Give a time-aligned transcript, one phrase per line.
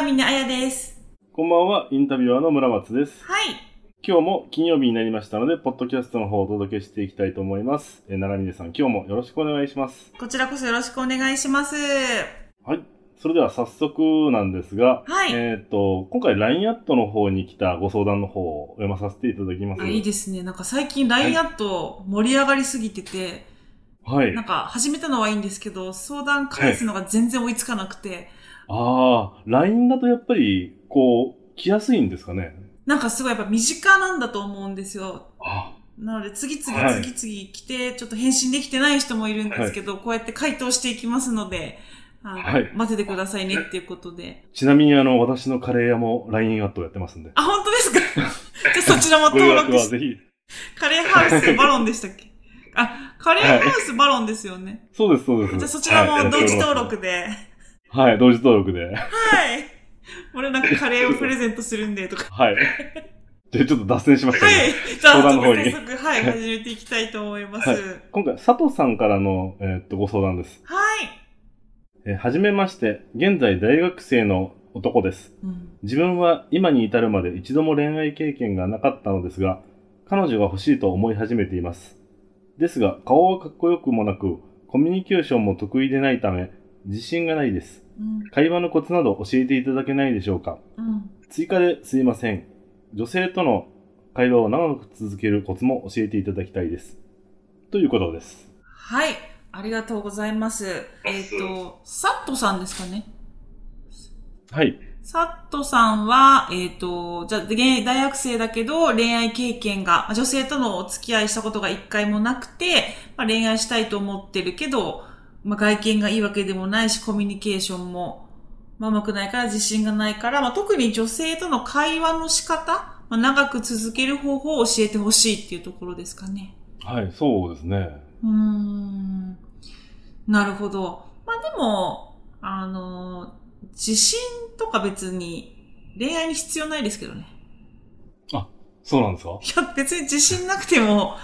[0.00, 0.98] 長峰彩です。
[1.30, 3.22] こんばんは、インタビュアーの村松です。
[3.22, 3.48] はい。
[4.02, 8.02] 今日も金曜日になりましたので、ポッドキャストの方をお届けしていきたいと思います。
[8.08, 10.10] えー、長峰さん、今日もよろしくお願いします。
[10.18, 11.76] こちらこそよろしくお願いします。
[11.76, 12.80] はい。
[13.20, 19.82] それでは早速なんですが、はいえっ、と、今回 LINE アットの方に来たご相談の方を読まさせていただきます。
[19.82, 20.42] あいいですね。
[20.42, 23.44] なんか最近 LINE アット盛り上がりすぎてて、
[24.06, 24.44] はいなん。
[24.46, 28.30] か始めたのはいいんですけど、相談返すのが全然追いつかなくて、
[28.70, 32.54] ああ、LINE だとやっぱり、こう、来やすいんですかね。
[32.86, 35.26] なんかすごいやっぱ身近なんだと思うんですよ。
[35.40, 41.78] あなので次々はい次々来て、ちょっと返信できてない人もいるんですけど、こうやって回答していきますので、
[42.22, 44.44] あのはい待っててくださいねっていうことで。
[44.54, 47.32] ちなみにあの、私のカレー屋も LINE アットやってますんで。
[47.34, 48.00] あ、本当ですか？
[48.72, 50.16] じゃあそちらも登録してぜひ。
[50.78, 52.32] カレーハウスバロンでしたっけ？
[52.74, 54.88] あ、カレーハウスバロンですよね。
[54.92, 55.58] そうです、そうです。
[55.58, 57.28] じゃあそちらはいも同時登録で。
[57.92, 58.86] はい、同時登録で。
[58.86, 58.94] はい。
[60.34, 62.24] 俺なんかカレーをプレゼントするんでとか。
[62.30, 62.56] はい。
[63.50, 64.58] じゃあちょっと脱線しましたはね。
[64.96, 65.00] い。
[65.00, 67.68] じゃあ、相談の方に早速、はい、始めていきたいと思います。
[67.68, 67.86] ははいい。
[68.12, 70.62] 今回、佐藤さんからの、えーっとご相談です。
[72.06, 75.34] えーはじめまして、現在大学生の男です。
[75.42, 75.68] うん。
[75.82, 79.62] 自分は今に至るまで一度も恋愛経験がなかったのですが、
[80.08, 81.98] 彼女が欲しいと思い始めています。
[82.58, 86.52] ですが、顔はかっこよくもなく、コミュニケーションも得意でないため、
[86.86, 87.82] 自信がないです。
[87.98, 88.30] うん。
[88.30, 90.58] 会話のコツなど教えていただけないでしょうか？
[90.76, 91.10] うん。
[91.28, 92.44] 追加ですいません。
[92.94, 93.68] 女性との
[94.14, 96.98] 会話を長く続けるコツも教えていただきたいです。
[97.70, 98.50] ということです。
[98.64, 99.14] はい。
[99.52, 100.66] ありがとうございます。
[101.04, 103.04] えっ、と、サットさんですかね？
[104.50, 104.78] はい。
[105.02, 115.04] サットさんは、えっ、と、じゃあ、で大学生だけど、恋愛経験が、女性とのお付き合いしたことが一回もなくて、まあ、恋愛したいと思ってるけど、
[115.44, 118.28] まあ、外見がいいわけでもないし、コミュニケーションも、
[118.78, 122.72] まあ、うまくないから自信がないから、まあ、特に女性との会話の仕方、
[123.08, 126.54] まあ、長く続ける方法を教えてほしいっていうところですかね。
[126.84, 127.88] はい、そうですね。
[128.22, 129.38] うーん。
[130.26, 131.04] なるほど。
[131.26, 133.34] まあでも、あの、
[133.72, 134.18] 自信
[134.58, 135.56] とか別に
[135.98, 137.26] 恋愛に必要ないですけどね。
[138.82, 139.62] そうなんですか？
[139.62, 141.16] いや、別に自信なくても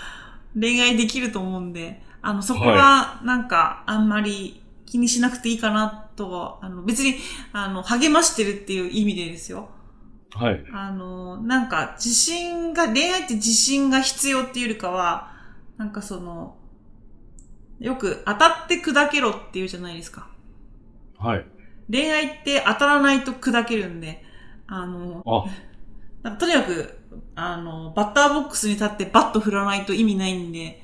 [0.54, 7.14] 恋愛できると思うんで、あの、そこはなんかあんまり気にしなくていいかなとは、あの、別に、
[7.53, 9.69] あの、励ましてるっていう意味でですよ。
[10.34, 10.65] はい。
[10.72, 15.34] あの、なんか自信が、恋愛って自信が必要っていうよりかは、
[15.76, 16.56] なんかその、
[17.78, 20.28] よく当たって砕けろっていうじゃないですか。
[21.19, 21.47] はい。
[21.88, 24.25] 恋愛って当たらないと砕けるんで、
[24.66, 25.44] あの、あ、
[26.25, 26.98] なんかとにかく、
[27.36, 30.82] あの、バッターボックスに立ってバット振らないと意味ないんで、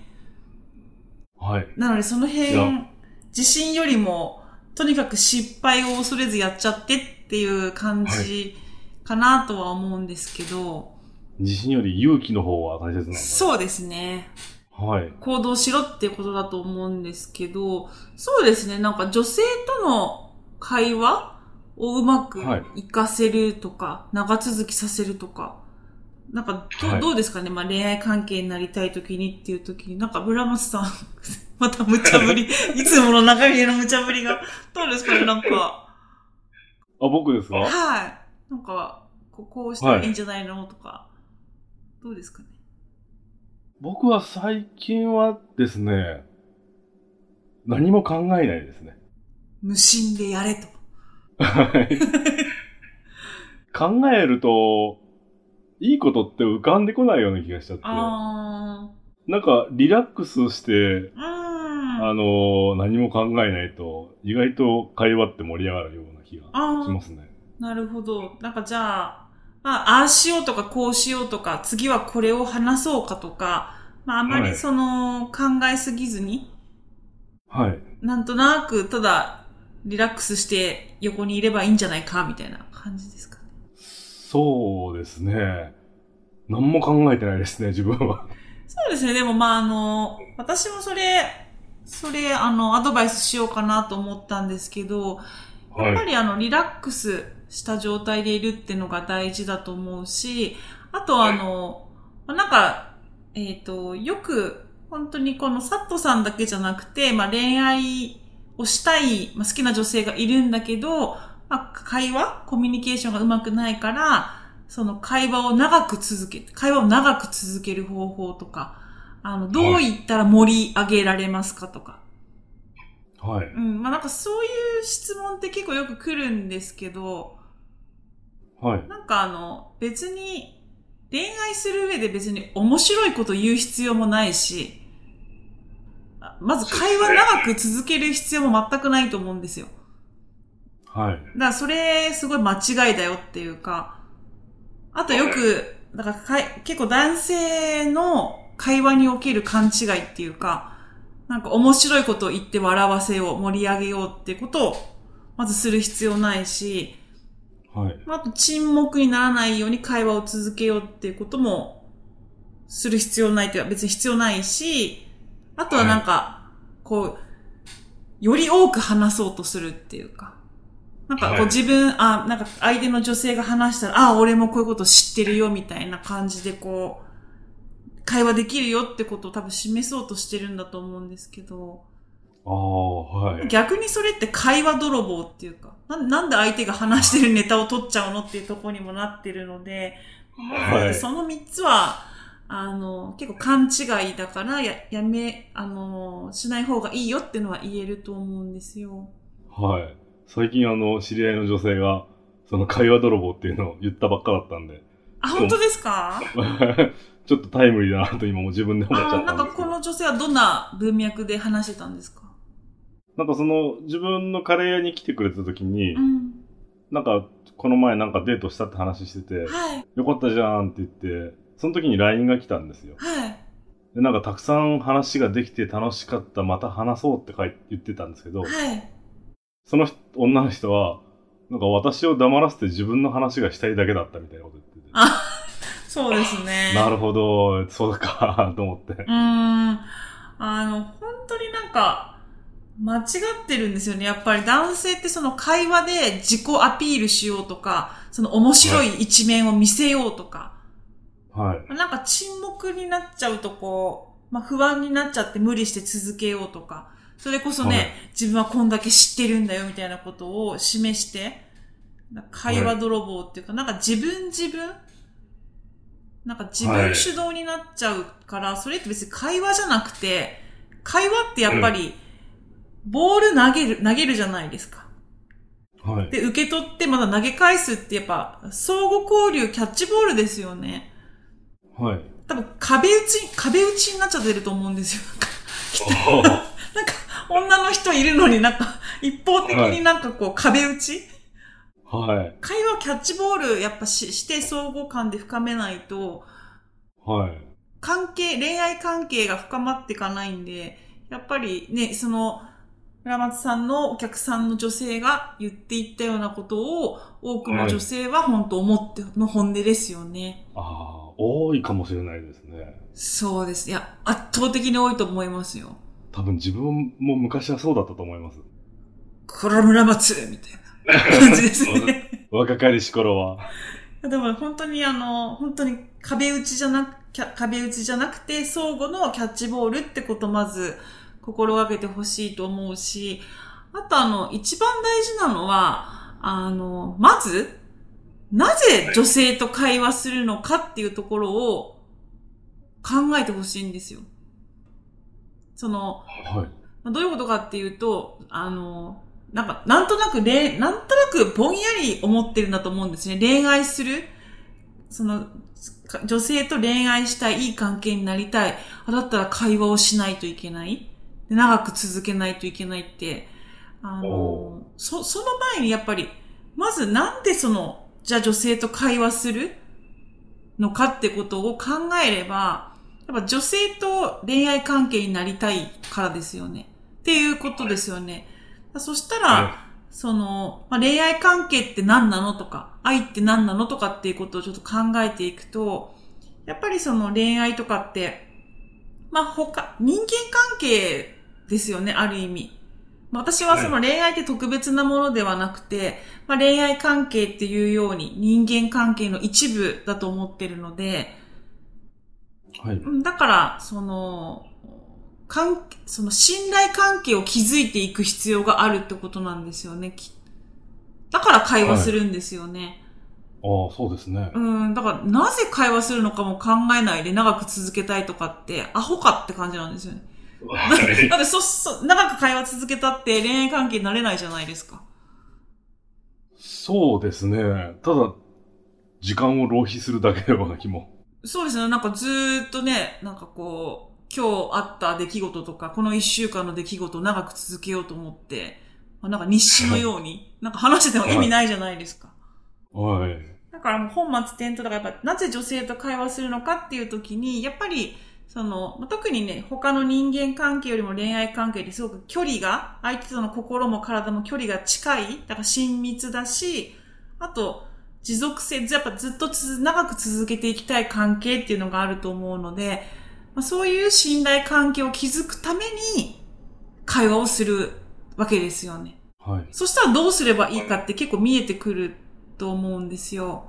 [1.43, 1.69] はい。
[1.77, 2.87] なのでその辺、
[3.29, 4.43] 自信よりも、
[4.75, 6.99] とにかく失敗を恐れずやっちゃってっ
[7.29, 8.57] ていう感じ
[9.05, 10.93] かなとは思うんですけど、
[11.39, 13.19] 自信より勇気の方は大切なんだ。
[13.19, 14.31] そうですね。
[14.71, 15.13] はい。
[15.21, 21.41] 行動しろっていうことだと思うんですけど、そうですね、なんか女性との会話
[21.77, 25.62] をうまくはい活かせるとか、長続きさせるとか、
[26.33, 27.01] なんかど,、はい。
[27.01, 30.85] どうですかね、まあ恋愛関係になりたい時にっていう時に、なんか村松さん、
[31.61, 32.45] また無茶ぶり、
[32.75, 34.41] いつもの中身の無茶ぶりが、
[34.75, 35.95] どうですかね、なんか、
[37.01, 37.57] あ、僕ですか？
[37.59, 38.51] はい。
[38.51, 41.09] なんか、ここうしたらいいんじゃないの、とか、
[42.03, 42.49] どうですかね？
[43.81, 46.25] 僕は最近はですね、
[47.67, 48.97] 何も考えないですね。
[49.61, 51.43] 無心でやれと。
[51.45, 51.99] はい。
[53.75, 54.99] 考えると、
[55.83, 57.83] いいことって浮かんでこないような気がしちゃって。
[57.85, 58.89] あ
[59.27, 61.13] なんか、リラックスして。
[61.17, 66.47] あのー何も考えないと、意外と会話って盛り上がるような気が
[66.85, 67.29] しますね。
[67.59, 68.39] なるほど。
[68.41, 69.29] なんかじゃあ、
[69.63, 73.75] まあ、ああしようとかこうしようとか、次はこれを話そうかとか、
[74.05, 76.51] まあ、あまはいりその、考えすぎずに、
[77.49, 77.79] はい。
[78.01, 79.45] なんとなく、ただ、
[79.85, 83.37] リラックスして横にいればいいんじゃないか、みたいな感じですか？
[83.37, 83.42] ね。
[84.33, 85.75] そうですね。
[86.49, 88.29] 何も考えてないですね、自分は。
[88.67, 89.13] そうですね。
[89.13, 91.25] でもまあ、あの、私もそれ、
[91.85, 95.19] それ、あの、アドバイスしようかなと思ったんですけど、
[95.77, 95.95] やっはい。
[95.95, 100.57] ぱりあの、リラックスした状態でいるってのが大事だと思うし、
[100.93, 101.89] あとあの、
[102.27, 102.97] まあなんか、
[103.35, 108.21] えっ、と、よく、本当にこのサットさんだけじゃなくて、まあ恋愛
[108.59, 111.17] をしたい、まあ、好きな女性がいるんだけど、
[111.53, 112.45] まあ会話？
[112.47, 114.31] コミュニケーションがうまくないから、
[114.69, 118.79] その会話を長く続け、会話を長く続ける方法とか、
[119.23, 122.01] あの、どう言ったら盛り上げられますかとか。
[123.21, 123.47] はい。
[123.49, 124.49] うん、まあなんかそうい
[124.81, 127.37] う質問って結構よく来るんですけど、
[128.59, 128.89] はい。
[128.89, 130.59] なんかあの、別に、
[131.11, 134.81] 恋愛する上で別に面白いこと言う必要もないし、
[136.23, 139.67] あまず会話長く続ける必要も全くないと思うんですよ。
[140.95, 141.15] はい。
[141.15, 143.99] だからそれすごい間違いだよっていうか、
[144.93, 150.77] あとよく、だからかい結構男性の会話における勘違いっていうか、
[151.29, 154.77] なんか面白いことを言って笑わせよう、盛り上げようってことを、
[155.37, 156.95] まずする必要ないし、
[157.75, 157.99] はい。
[158.05, 161.91] まああと沈黙にならないように会話を続けようっていうことも、
[162.69, 165.07] する必要ないっていうか別に必要ないし、
[165.57, 166.51] あとはなんか、
[166.85, 167.19] こう、
[168.21, 170.35] より多く話そうとするっていうか、
[171.09, 181.85] なんかこはいう自分、あ、なんか相手の女性が話したら、あ、俺もこういうこと知ってるよみたいな感じでこう、会話できるよってことを多分示そうとしてるんだと思うんですけど、
[182.45, 183.49] ああ、はい。
[183.49, 189.97] 逆にそれって会話泥棒っていうか、ななんで相手が話してるネタを取っちゃうのっていうところにもなってるので、
[190.37, 192.07] はいその3つは、
[192.49, 199.09] あの、結構勘違いだから、や、やめ、あの、しない方がいいよっていうのは言えると思うんですよ。
[199.51, 200.02] はい。
[200.35, 202.07] 最近あの、知り合いの女性が、
[202.49, 204.83] その会話泥棒っていうのを言ったばっかだったんで、
[205.21, 206.21] あ、本当ですか？
[207.27, 209.69] ちょっとタイムリーだなと今も自分で思っちゃったんですけど。
[209.69, 212.23] この女性はどんな文脈で話してたんですか？
[213.19, 216.33] なんかその、自分のカレー屋に来てくれた時にう、ん。
[216.91, 217.27] なんか、
[217.59, 219.85] この前なんかデートしたって話してて、はい。
[219.97, 222.95] よかったじゃんって言って、その時に LINE が来たんですよ。
[222.97, 223.37] はい。
[223.95, 228.49] で、なんかたくさん話ができて楽しかった、また話そうって書い言ってたんですけど、はい。
[229.65, 231.01] その人女の人は、
[231.51, 234.89] なんか私を黙らせて自分の話がしたいだけだったみたいなこと言ってて。
[234.93, 235.23] あ、
[235.89, 236.73] そうですね。
[236.75, 239.03] なるほど、そうか、と思って。
[239.03, 239.81] うーん。
[240.39, 242.19] あの、本当になんか、
[242.81, 243.03] 間違
[243.45, 244.05] ってるんですよね。
[244.05, 250.55] やっぱり男性ってその会話で自己アピールしようとか、その面白い一面を見せようとか、
[251.33, 251.75] はい。
[251.75, 256.89] なんか沈黙になっちゃうとこう、まあ不安になっちゃって無理して続けようとか、
[257.23, 261.41] それこそね、はい自分はこんだけ知ってるんだよみたいなことを示して、
[262.31, 264.71] 会話泥棒っていうか、なんか自分自分
[266.25, 270.41] なんか自分主導になっちゃうから、それって別に会話じゃなくて、
[270.85, 271.95] 会話ってやっぱり、
[272.85, 274.87] ボール投げる、投げるじゃないですか。
[275.83, 276.11] はい。
[276.11, 280.93] で、受け取ってまだ投げ返すってやっぱ、相互交流、キャッチボールですよね。
[281.77, 282.01] はい。
[282.29, 285.03] 多分壁打ち、壁打ちになっちゃってると思うんですよ。
[286.17, 286.31] なんか、
[286.75, 286.93] なんか
[287.29, 288.67] 女の人いるのになんか、
[289.03, 291.03] 一方的になんかこう壁打ち、
[291.85, 292.37] はい。
[292.41, 296.25] 会話キャッチボールやっぱしして相互感で深めないと、
[297.05, 297.39] はい。
[297.81, 300.79] 関係、恋愛関係が深まっていかないんで、
[301.11, 302.43] やっぱりね、その、
[303.05, 310.47] 村松さんのお客さんの女性が言っていったようなことを、多くの女性は本当思っての本音ですよね。
[310.55, 312.81] ああ、多いかもしれないですね。
[312.95, 313.71] そうです。
[313.71, 315.77] いや、圧倒的に多いと思いますよ。
[316.13, 318.39] 多分自分も昔はそうだったと思います。
[319.27, 320.53] こら村松みたい
[320.87, 322.29] な 感じですね。
[322.31, 323.39] 若かりし頃は。
[324.03, 326.99] でも本当にあの、本当に壁打ちじゃな
[327.37, 330.77] 壁打ちじゃなくて、相互のキャッチボールってことをまず
[331.21, 333.21] 心がけてほしいと思うし、
[333.73, 337.59] あとあの、一番大事なのは、あの、まず、
[338.31, 341.82] なぜ女性と会話するのかっていうところを
[342.83, 344.01] 考えてほしいんですよ。
[345.55, 346.63] その、はい。
[346.83, 353.19] まあどういうことかっていうと、あの、なんか、なんとなく恋、なんとなくぼんやり思ってるんだと思うんですね。
[353.19, 354.05] 恋愛する
[354.91, 355.27] その、
[355.89, 358.59] か女性と恋愛したい、いい関係になりたい。
[358.87, 360.91] あだったら会話をしないといけない。
[361.29, 363.27] で長く続けないといけないって、
[363.83, 366.09] あおの、そ、その前にやっぱり、
[366.57, 369.53] まずなんでその、じゃあ女性と会話する
[370.59, 371.67] のかってことを考
[372.05, 372.72] えれば、
[373.13, 376.69] やっぱ女性と恋愛関係になりたいからですよね。
[377.01, 378.27] っていうことですよね。
[378.77, 385.95] そしたら、はその、まあ、恋愛関係って何なのとか、愛って何なのとかっていうことをちょっと考えていくと、
[386.47, 388.27] やっぱりその恋愛とかって、
[389.11, 392.59] まあ、他、人間関係ですよね、ある意味。
[393.13, 401.22] 私はその恋愛って特別なものではなくて、まあ、恋愛関係っていうように人間関係の一部だと思ってるので、
[402.61, 402.77] はい。
[402.77, 404.47] うんだから、その、
[405.29, 409.93] 関その信頼関係を築いていく必要があるってことなんですよね。
[409.97, 410.13] き
[411.11, 412.83] だから会話するんですよね。
[413.43, 414.31] ああ、そうですね。
[414.35, 420.03] うん、だからなぜ会話するのかも考えないで長く続けたいとかって、アホかって感じなんですよね。
[420.47, 421.09] はい。
[421.09, 424.83] だってそ、そ、長く会話続けたって恋愛関係になれないじゃないですか。
[426.37, 427.39] そうですね。
[427.83, 428.13] ただ、
[429.01, 431.02] 時間を浪費するだけのような気も。
[431.25, 431.69] そうですね。
[431.69, 438.61] なんかずーっとね、なんかこう、今日あった出来事とか、この一週間の出来事を長く続けようと思って、
[439.01, 442.13] まあ、なんか日誌のように、なんか話してても意味ないじゃないですか。
[442.73, 443.19] はい。
[443.51, 447.97] だからもう本末転倒だからやっぱなぜ女性と会話するのかっていう時に、やっぱり、
[448.29, 456.75] その、まあ特にね、他の人間関係よりも恋愛関係ってすごく距離が、相手との心も体も距離が近い、だから親密だし、
[457.19, 457.67] あと、
[458.03, 462.83] 持続性、やっぱずっとつ長く続けていきたい関係っていうのがあると思うので、
[463.35, 465.65] まあ、そういう信頼関係を築くため
[465.97, 466.23] に
[466.85, 467.73] 会話をする
[468.17, 468.99] わけですよね。
[469.19, 469.47] はい。
[469.53, 471.95] そしたらどうすればいいかって結構見えてくる
[472.39, 473.45] と思うんですよ。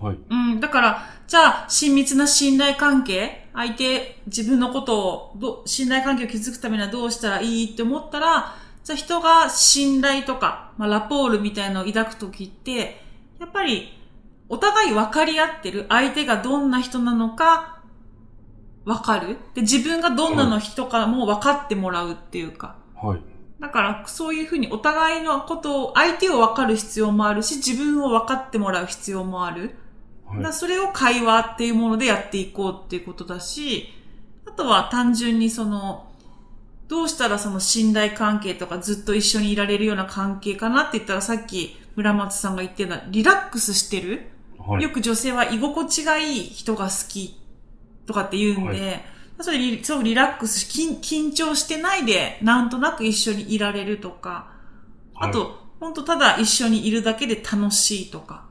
[0.00, 0.18] はい。
[0.28, 8.54] うん、だから、じゃあ、親密な信頼関係相手、自分のことをど、信頼関係を築くためにはどうしたらいいって思ったら、
[8.84, 13.03] じゃあ人が信頼とか、まあ、ラポールみたいなのを抱くときって、
[13.44, 13.92] やっぱり、
[14.48, 17.82] お互い分かり合ってる相手がどんな人なのか、
[18.86, 19.36] 分かる？
[19.54, 22.76] で、自分がどんなの人かも分かってもらうっていうか。
[22.94, 23.20] はい。
[23.60, 29.76] だから、そういうふうにお互いのことを、相手を分かる必要もあるし、自分を分かってもらう必要もある。
[30.26, 30.52] だからはい。
[30.54, 33.88] それを会話っていうものでやっていこうっていうことだし、
[34.46, 36.13] あとは単純にその、
[36.88, 44.82] どうしたらその信頼関係とかずっと一緒にいられるような関係かなって言ったらさっき村松さんが言ってたリラックスしてる、はい。
[44.82, 47.40] よく女性は居心地がいい人が好き
[48.06, 49.04] とかって言うんで、
[49.40, 54.52] それリすごくリラックスし緊、緊張してないでなんとなく一緒にいられるとか、
[55.14, 58.46] あと、本当ただ一緒にいるだけで楽しいとか、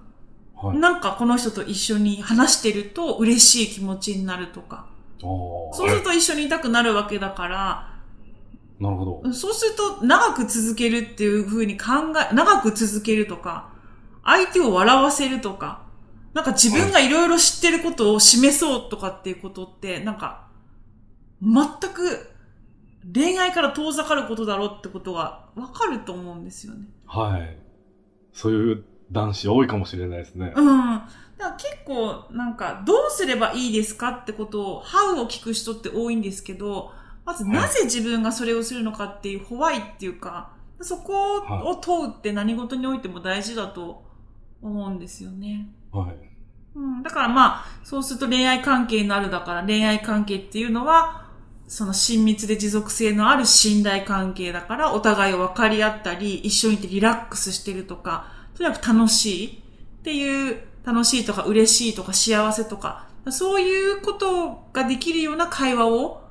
[0.55, 0.77] はい。
[0.77, 4.87] なんかこの人と一緒に話してると嬉しい気持ちになるとか。
[5.19, 7.92] そうすると一緒にいたくなるわけだから、
[8.79, 9.33] なるほど。
[9.33, 11.85] そうすると長く続けるっていう風に考
[12.31, 13.69] え、長く続けるとか、
[14.23, 15.83] 相手を笑わせるとか、
[16.33, 20.47] なんか自分がいろいろ知ってることを示そうとかっていうことって、なんか、
[21.41, 22.33] 全く
[23.13, 26.87] 恋愛から遠ざかることだろうってことがわかると思うんですよね。
[27.05, 27.57] はい。
[28.33, 30.53] そういう男子多いかもしれないですね。
[30.55, 30.65] うん。
[30.65, 36.91] だから結構、なんか、どうすればいいですかってことを、ハウを聞く人って多いんですけど、
[37.25, 40.51] まずなぜ自分がそれをするのかっていうホワイっていうか、
[40.81, 44.03] そこを問うって何事においても大事だと
[44.61, 45.67] 思うんですよね。
[45.91, 46.15] はい。
[46.75, 47.03] うん。
[47.03, 51.23] だからまあ、そうすると恋愛関係になるだから、恋愛関係っていうのは、
[51.67, 59.47] その親密で持続性のある信頼関係だから、お互いを分かり合ったり、一緒にいてリラックスしてるとか、とにかく楽しい
[59.99, 66.22] っていう、楽しいとか嬉しいとか幸せとか、そういうことができるような会話を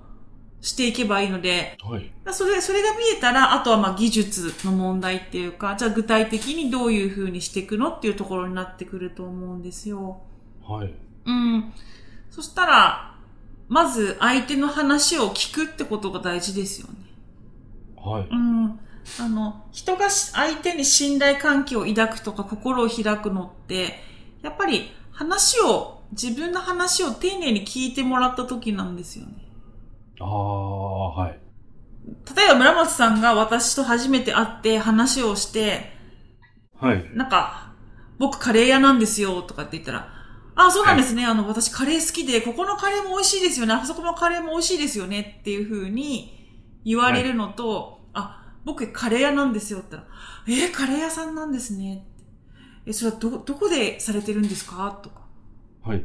[0.63, 2.11] していけばいいので、はい。
[2.33, 10.23] それ、それが見えたら、あとはまあ技術の問題っていうか、じゃあ具体的にどういう風にしていくのっていうところになってくると思うんですよ。
[10.65, 10.95] はい。
[11.27, 11.73] うん。
[12.31, 13.19] そしたら、
[13.69, 16.95] まず相手の話を聞くってことが大事ですよね。
[17.97, 18.29] はい。
[18.31, 18.79] うん。
[19.21, 23.99] あの、人がし相手に信頼関係を抱くとか心を開くのって、
[24.43, 29.42] やっぱり話を、自分の話を丁寧に聞いてもらった時なんですよね。
[30.25, 31.39] ああ、はい。
[32.37, 35.93] 例えば村松さんが私と初めて会って話をして、
[36.79, 37.11] はい。
[37.15, 37.73] なんか、
[38.19, 40.09] 僕カレー屋なんですよとかって言ったら、
[40.55, 41.25] あ、そうなんですね。
[41.25, 43.73] あの、私カレー好きで、ここのカレーも美味しいですよね。
[43.73, 46.39] あそこのカレーも美味しいですよねっていう風に
[46.85, 50.17] 言われるのと、あ、僕カレー屋なんですよって言ったら、
[50.49, 52.25] えーカレー屋さんなんですねって。
[52.87, 54.99] え、それはど、どこでされてるんですか？
[55.03, 55.23] とか、
[55.85, 56.05] はい。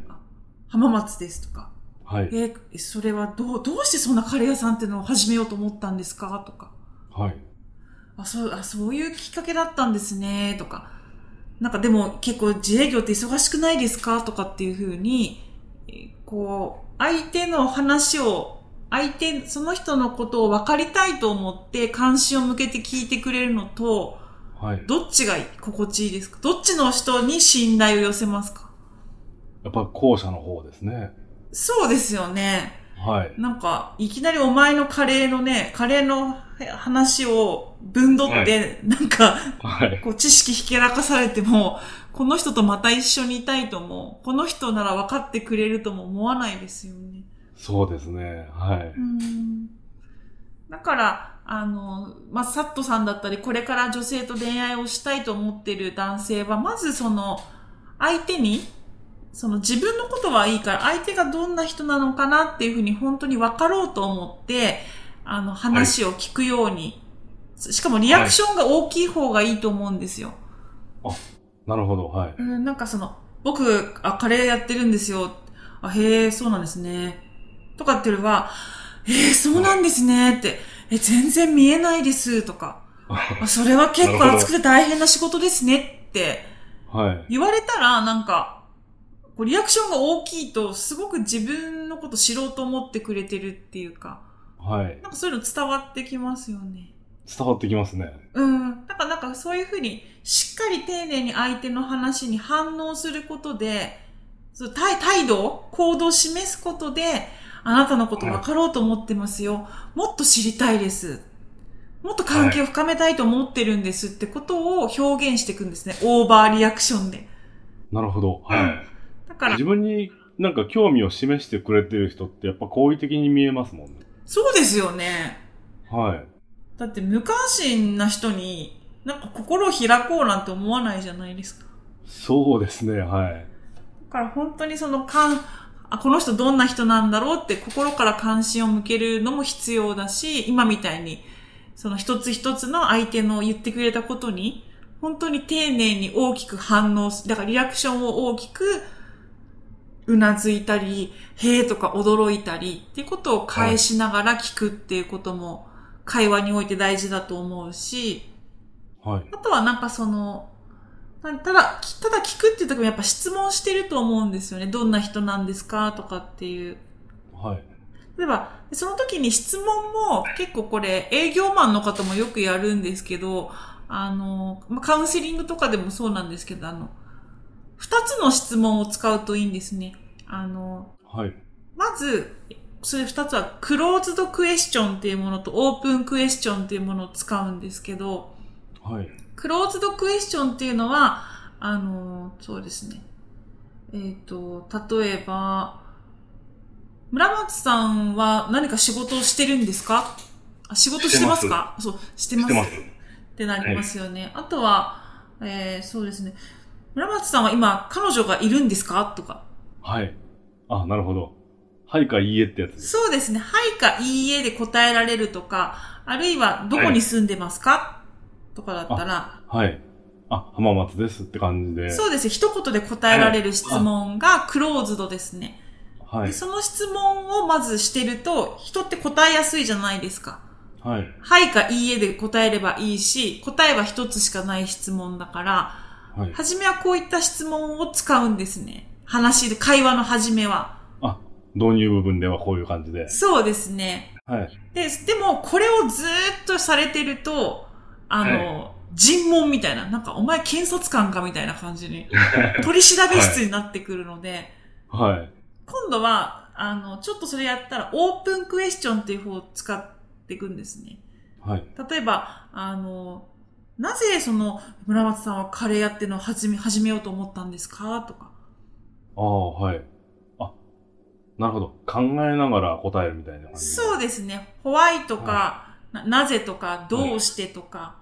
[0.68, 1.72] 浜松ですとか。
[2.10, 2.28] はい。
[2.32, 6.42] えーそれはどう、どうしてそんなカレー屋さんっていうのを始めようと思ったんですか？
[6.46, 6.70] とか。
[7.10, 7.36] はい。
[8.16, 10.90] あ、そう、あ、そういうきっかけだったんですね、とか。
[11.60, 14.22] なんかでも結構自営業って忙しくないですか？
[14.22, 15.40] とかっていうふうに、
[15.88, 24.16] えーこう、相手の話を、相手、その人のことを分かりたいと思って関心を向けて聞いてくれるのと、
[24.58, 24.86] はい。
[24.86, 26.38] どっちが心地いいですか？
[26.40, 28.70] どっちの人に信頼を寄せますか？
[29.62, 31.10] やっぱ後者の方ですね。
[31.52, 32.72] そうですよね。
[32.96, 33.40] はい。
[33.40, 36.36] なんか、いきなりお前のカレーのね、カレーの
[36.76, 40.00] 話をぶんどって、なんか、はい。
[40.00, 41.78] こう知識ひけらかされても、
[42.12, 47.22] この人とまた一緒にいたいとも、この人なら分かってくれるとも思わないですよね。
[47.56, 48.48] そうですね。
[48.52, 48.92] はい。
[48.96, 49.70] うん
[50.70, 57.40] だから、あの、まあ、サットさんだったり、これから女性と恋愛をしたいと思ってる男性は、まずその、
[57.98, 58.60] 相手に、
[59.32, 64.80] その自分のことはいいから、相手がどんな人なのかなっていうふうに本当に分かろうと思って、
[65.24, 67.02] あの、話を聞くように、
[67.56, 70.32] しかもリアクションが大きい方がいいと思うんですよ。
[71.66, 72.08] なるほど。
[72.08, 72.34] はい。
[72.38, 75.32] うん、なんかその、僕、あ、カレーやってるんですよ。
[75.82, 77.22] あ、へえ、そうなんですね。
[77.76, 78.50] とかっていうよりは、
[79.06, 80.58] えー、そうなんですねって、
[80.90, 86.44] え、全然見えないですとか、 あ、それは結構熱くて大変な仕事ですねって
[86.90, 87.26] はい。
[87.30, 88.57] 言われたら、なんか、
[89.38, 94.20] こうリアクションが大きいと、すごく自分のこと知ろうと思ってくれてるっていうか、
[94.58, 94.98] はい。
[95.00, 96.90] なんかそういうの伝わってきますよね。
[97.24, 98.12] 伝わってきますね。
[98.34, 98.84] うん。
[98.88, 104.00] だからなんかそういうふうに、しっかり丁寧に相手の話に反応することで、
[104.52, 107.28] そう態態度、行動を示すことで、
[107.62, 109.68] あなたのこと分かろうと思ってますよ。
[109.94, 111.22] もっと知りたいです。
[112.02, 115.94] もっと関係を深めたいと思ってるんですってことを表現していくんですね。
[116.02, 117.28] オーバーリアクションで。
[117.92, 118.42] なるほど。
[118.44, 118.87] はい。
[119.38, 124.00] だから自、分になんか興味を示してくれてる人ってやっぱ好意的に見えますもんね。
[124.26, 125.38] そうですよね。
[125.88, 126.26] はい。
[126.76, 131.66] だって無関心な人に、なんか心を開こうなんて思わないじゃないですか。
[132.04, 133.00] そうですね。
[133.00, 133.32] はい。
[133.34, 135.40] だから本当にそのかん、
[135.90, 141.22] あ、この人どんな人なんだろうって心から関心を向けるのも必要だし、今みたいに、
[141.74, 144.68] その一つ一つの相手の言ってくれたことに、
[145.00, 148.82] 本当に丁寧に大きく反応す、だからリアクションを大きく、
[150.08, 155.68] うなずいたり、へえとか驚いたりっていうことを返しながら聞くっていうことも
[156.06, 158.22] 会話において大事だと思うし、
[159.04, 159.26] はい。
[159.30, 160.48] あとはなんかその、
[161.22, 164.66] たただ、きただ聞くっていう時もやっぱ質問してると思うんですよね。
[164.66, 166.78] どんな人なんですかとかっていう。
[167.34, 167.62] はい。
[168.16, 173.50] 例えば、その時に質問も結構これ営業マンの方もよくやるんですけど、
[173.88, 176.88] あの、まあカウンセリングとかでもそうなんですけど、あの、
[177.78, 179.94] 二つの質問を使うといいんですね。
[180.26, 181.34] あの、はい。
[181.76, 182.36] まず、
[182.82, 188.36] それ二つはクローズドクエスチョンっていうものとオープンクエスチョンっていうものを使うんですけど、
[188.82, 189.08] はい。
[189.36, 191.22] クローズドクエスチョンっていうのは、
[191.60, 193.00] あの、そうですね。
[193.92, 195.80] えっ、と、例えば、
[197.10, 200.16] 村松さんは何か仕事をしてるんですか？
[200.68, 201.76] あ仕事してますか？
[201.80, 202.54] そう、してます。
[202.54, 202.70] 知ってます。
[202.70, 204.30] ってなりますよね。
[204.34, 205.02] あとは、
[205.40, 206.34] えー、そうですね。
[206.94, 209.12] 村松さんは今、彼女がいるんですか？
[209.16, 209.44] とか。
[209.82, 210.14] はい。
[210.68, 211.32] あ、なるほど。
[211.86, 212.86] はいかいいえってやつ。
[212.86, 213.38] そうですね。
[213.38, 218.02] はいかいいえで答えられるとか、あるいはどこに住んでますか、
[218.54, 219.80] とかだったら、はい。
[220.28, 221.90] あ、浜松ですって感じで。
[221.90, 222.30] そうですね。
[222.30, 225.60] 一言で答えられる質問がクローズドですね。
[226.06, 226.32] はいで。
[226.34, 230.40] その質問をまずしてると、人って答えやすいじゃないですか。
[230.82, 231.08] はい。
[231.20, 235.74] はいかいいえで答えればいいし、答えは一つしかない質問だから、
[236.18, 236.32] はい。
[236.32, 238.90] はじめはこういった質問を使うんですね。
[239.04, 240.80] 話で、会話の始めは。
[241.00, 241.18] あ、
[241.54, 243.08] 導入部分ではこういう感じで。
[243.08, 244.14] そうですね。
[244.26, 244.50] はい。
[244.74, 246.10] で、でも、これをずーっ
[246.46, 247.68] とされてると、
[248.08, 252.08] あの、尋問みたいな、なんか、お前検察官かみたいな感じに、
[252.64, 254.52] 取り調べ室になってくるので、
[254.88, 255.30] はい。
[255.66, 259.86] 今度は、あの、ちょっとそれやったら、オープンクエスチョンっていう方を使っ
[260.26, 260.98] ていくんですね。
[261.40, 261.64] はい。
[261.88, 263.28] 例えば、あの、
[263.78, 268.02] なぜその、村松さんはカレーやってるのを始め、始めようと思ったんですか？
[268.02, 268.32] とか。
[269.16, 269.82] ああ、はい。
[270.38, 270.52] あ、
[271.38, 271.68] なるほど。
[271.86, 273.66] 考えながら答えるみたいな感じ。
[273.66, 274.54] そうですね。
[274.64, 277.96] ホワイトか、ななぜとか、どうしてとか、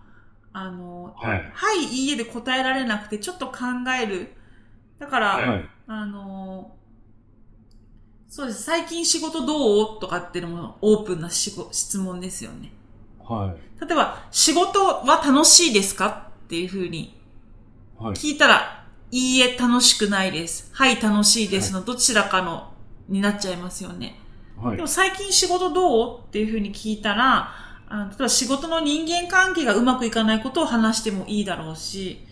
[0.52, 1.50] あの、はい。
[1.52, 3.54] はい、いいえで答えられなくて、ちょっと考
[4.02, 4.32] える。
[4.98, 5.68] だから、はい。
[5.88, 6.74] あの
[8.28, 8.64] そうです。
[8.64, 10.00] 最近仕事どう？
[10.00, 12.72] とかっていうのもオープンなしご質問ですよね。
[13.28, 13.84] はい。
[13.84, 17.20] 例えば、仕事は楽しいですかっていうふうに
[17.98, 18.14] はい。
[18.14, 20.70] 聞いたら、いいえ、楽しくないです。
[20.72, 22.72] はい、楽しいですの、どちらかの、
[23.08, 24.20] になっちゃいますよね。
[24.60, 24.88] はいでも。
[24.88, 27.52] 最近仕事どうっていうふうに聞いたら、
[27.88, 32.26] あの例えば仕事の人間関係がうまくいかないことを話してもいいだろうし、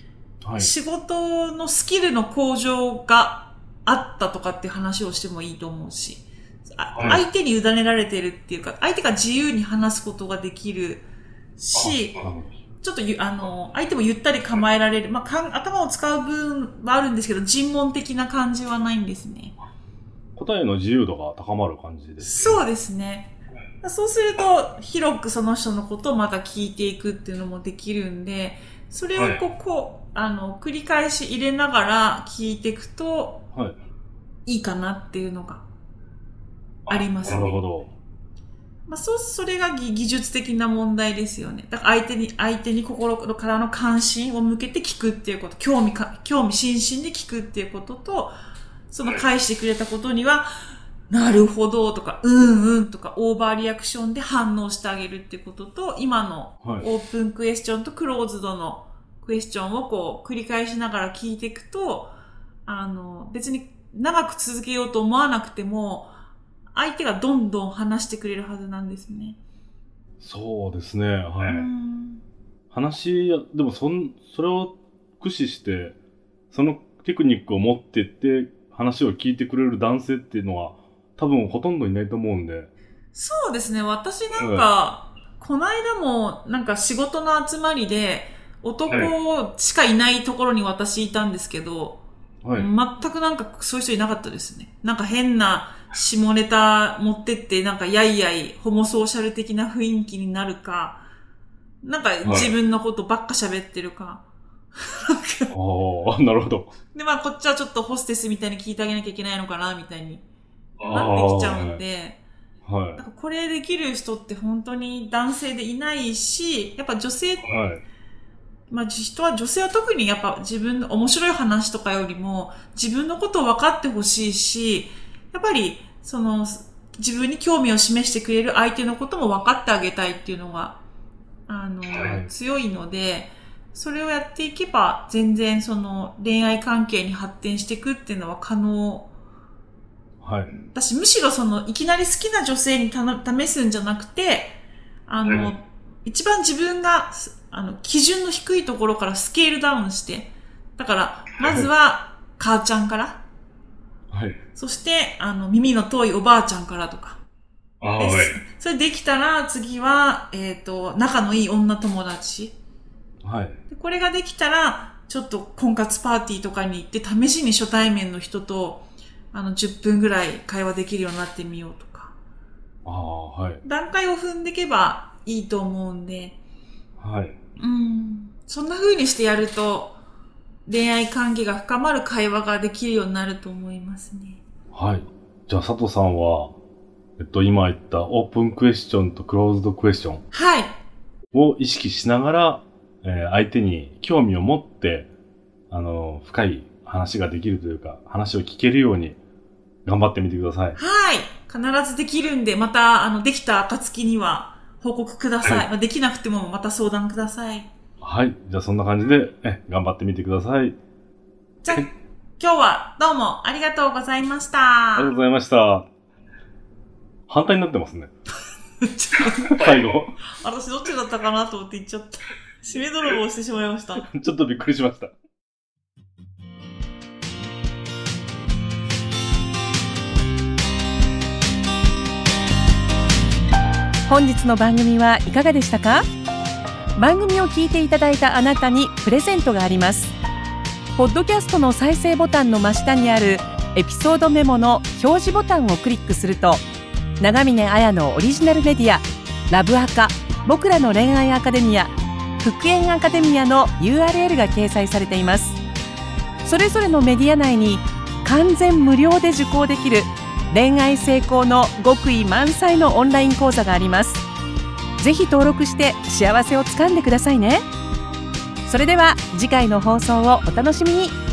[0.45, 0.61] はい。
[0.61, 3.53] 仕事のスキルの向上が
[3.85, 6.19] あったとかっていう話をしてもいいと思うし、
[6.77, 11.03] 相手に委ねられてるっていうか、相手が自由に話すことができる
[11.57, 12.15] し、
[12.83, 15.11] ちょっとゆ、あの、相手もゆったり構えられる。
[15.11, 19.55] まあ、かん頭を使う分はあるんですけど、尋問的な感じはないんですね。
[20.35, 22.43] 答えの自由度が高まる感じです。
[22.43, 23.31] そうですね。
[23.87, 28.59] そうすると、広くその人のことをまた聞いていくっていうのもできるんで、
[28.91, 33.75] それをこう、こう、あの、繰り返し入れながら聞いていくと、はい。
[34.47, 35.64] いいかなっていうのが
[36.87, 37.41] ありますね。
[37.41, 37.87] なるほど。
[38.87, 41.65] まあ、そう、それが技技術的な問題ですよね。
[41.71, 48.31] だから相手に、相手に心からの関心を向けて聞くっていうこと、興味か、興味津々で聞くっていうことと、
[48.91, 50.47] その返してくれたことには、
[51.11, 58.87] なるほどとか、うんうんとか、オーバーリアクションで反応してあげるっていうことと、今のはいオープンクエスチョンとクローズドの
[59.25, 62.11] クエスチョンをこう繰り返しながら聞いていくと、
[62.67, 66.11] あの、別に長く続けようと思わなくても、
[66.75, 69.37] 相手がどんどん話してくれるはずなんですね。
[70.21, 71.07] そうですね。
[71.07, 71.55] はい。
[71.55, 72.05] うん
[72.75, 74.77] 話や、でもそん、それを
[75.21, 75.95] 駆使して、
[76.51, 80.73] そのテクニックを持ってって、話を聞いてくれる男性っていうのは、
[81.17, 82.67] 多分ほとんどいないと思うんで。
[83.13, 83.81] そうですね。
[83.81, 88.23] 私なんか、この間もなんか仕事の集まりで、
[88.65, 92.01] 男しかいないところに私いたんですけど、
[92.43, 92.63] はい。
[92.63, 94.77] 全くなんかそういう人いなかったですね。
[94.83, 101.01] なんか変な下ネタ持ってって、なんかやいやい、ホモソーシャル的な雰囲気になるか、
[101.83, 104.23] なんか自分のことばっか喋ってるか。
[104.75, 106.73] ああ、なるほど。
[106.97, 110.21] で、まあこっちはちょっとホステスみたいに聞いてあげなきゃいけないのかな、みたいに
[110.81, 112.21] あなってきちゃうんで、
[112.67, 112.97] はい。
[112.97, 117.41] だからこれできる人って本当に男性でいないし、やっぱ女性、はい。
[118.71, 124.91] まあ人は、女性は特にやっぱ自分の面白い話とかよりも自分のことを分かってほしいし、
[125.35, 126.47] やっぱりその
[126.99, 130.79] 自分に興味を示してくれる相手のことも分かってあげたいっていうのが、
[131.49, 132.27] あの、はい。
[132.29, 133.29] 強いので、
[133.73, 139.11] それをやっていけば全然その恋愛関係に発展していくっていうのは可能。
[140.23, 140.47] はい。
[140.71, 144.47] 私むしろそのいきなり好きな女性に試すんじゃなくて、
[145.07, 145.57] あの、うん。
[146.05, 150.31] 一番自分がすあの基準の低いところからスケールダウンして、
[150.77, 153.24] だからまずは母ちゃんから、
[154.15, 154.35] はい。
[154.55, 157.19] そしてあの耳の遠いおばあちゃんからとか。
[157.81, 158.11] あはい。
[158.59, 162.55] それできたら次は、えっ、と、仲のいい女友達。
[163.23, 163.51] はい。
[163.71, 168.87] でこれができたら、ちょっと婚活パーティーとかに行って試しに初対面の人と、
[169.33, 172.13] あの、10分ぐらい会話できるようになってみようとか。
[172.87, 173.61] ああ、はい。
[173.67, 176.39] 段階を踏んでいけばいいと思うんで、
[177.03, 177.37] はい。
[177.61, 178.31] うん。
[178.47, 179.94] そんな風にしてやると、
[180.71, 184.43] 恋愛関係が深まる会話ができるようになると思いますね。
[184.73, 185.03] はい。
[185.47, 186.51] じゃあ、佐藤さんは、
[187.21, 190.65] えっと、今言ったオープンクエスチョンとクローズドクエスチョンはい。
[191.33, 192.63] を意識しながら、
[193.05, 195.07] えー相手に興味を持って、
[195.71, 199.15] あの、深い話ができるというか、話を聞けるように
[199.85, 200.75] 頑張ってみてください。
[200.75, 201.19] はい。
[201.53, 205.59] 必ずできるんで、また、あの、できた暁には報告ください。
[205.59, 207.71] はいまあ、できなくてもまた相談ください。
[208.07, 208.37] はい。
[208.51, 210.75] じゃあ、そんな感じで、え、頑張ってみてください。
[211.63, 212.05] じゃあ、はい
[212.43, 214.97] 今日はどうもありがとうございました。
[214.97, 215.87] ありがとうございました。
[217.27, 218.09] 反対になってますね。
[219.65, 220.05] 最後。
[220.45, 222.19] 私どっちだったかなと思って言っちゃった。
[222.63, 223.95] 締め泥棒してしまいました。
[224.21, 225.09] ちょっとびっくりしました。
[234.11, 236.03] 本日の番組はいかがでしたか？
[237.01, 240.13] 番組を聞いていただいたあなたにプレゼントがあります。
[240.97, 243.39] ポッドキャストの再生ボタンの真下にある
[243.75, 246.55] エピソードメモの表示ボタンをクリックすると
[247.21, 249.01] 長峰綾のオリジナルメディア
[249.51, 250.07] ラブアカ
[250.47, 251.87] 僕らの恋愛アカデミア
[252.39, 255.53] 復縁アカデミアの URL が掲載されています。
[256.47, 257.79] それぞれのメディア内に
[258.25, 260.03] 完全無料で受講できる
[260.53, 264.24] 恋愛成功の極意満載のオンライン講座があります。
[265.05, 267.61] ぜひ登録して幸せをつかんでくださいね。
[268.71, 271.24] それでは次回の放送をお楽しみに。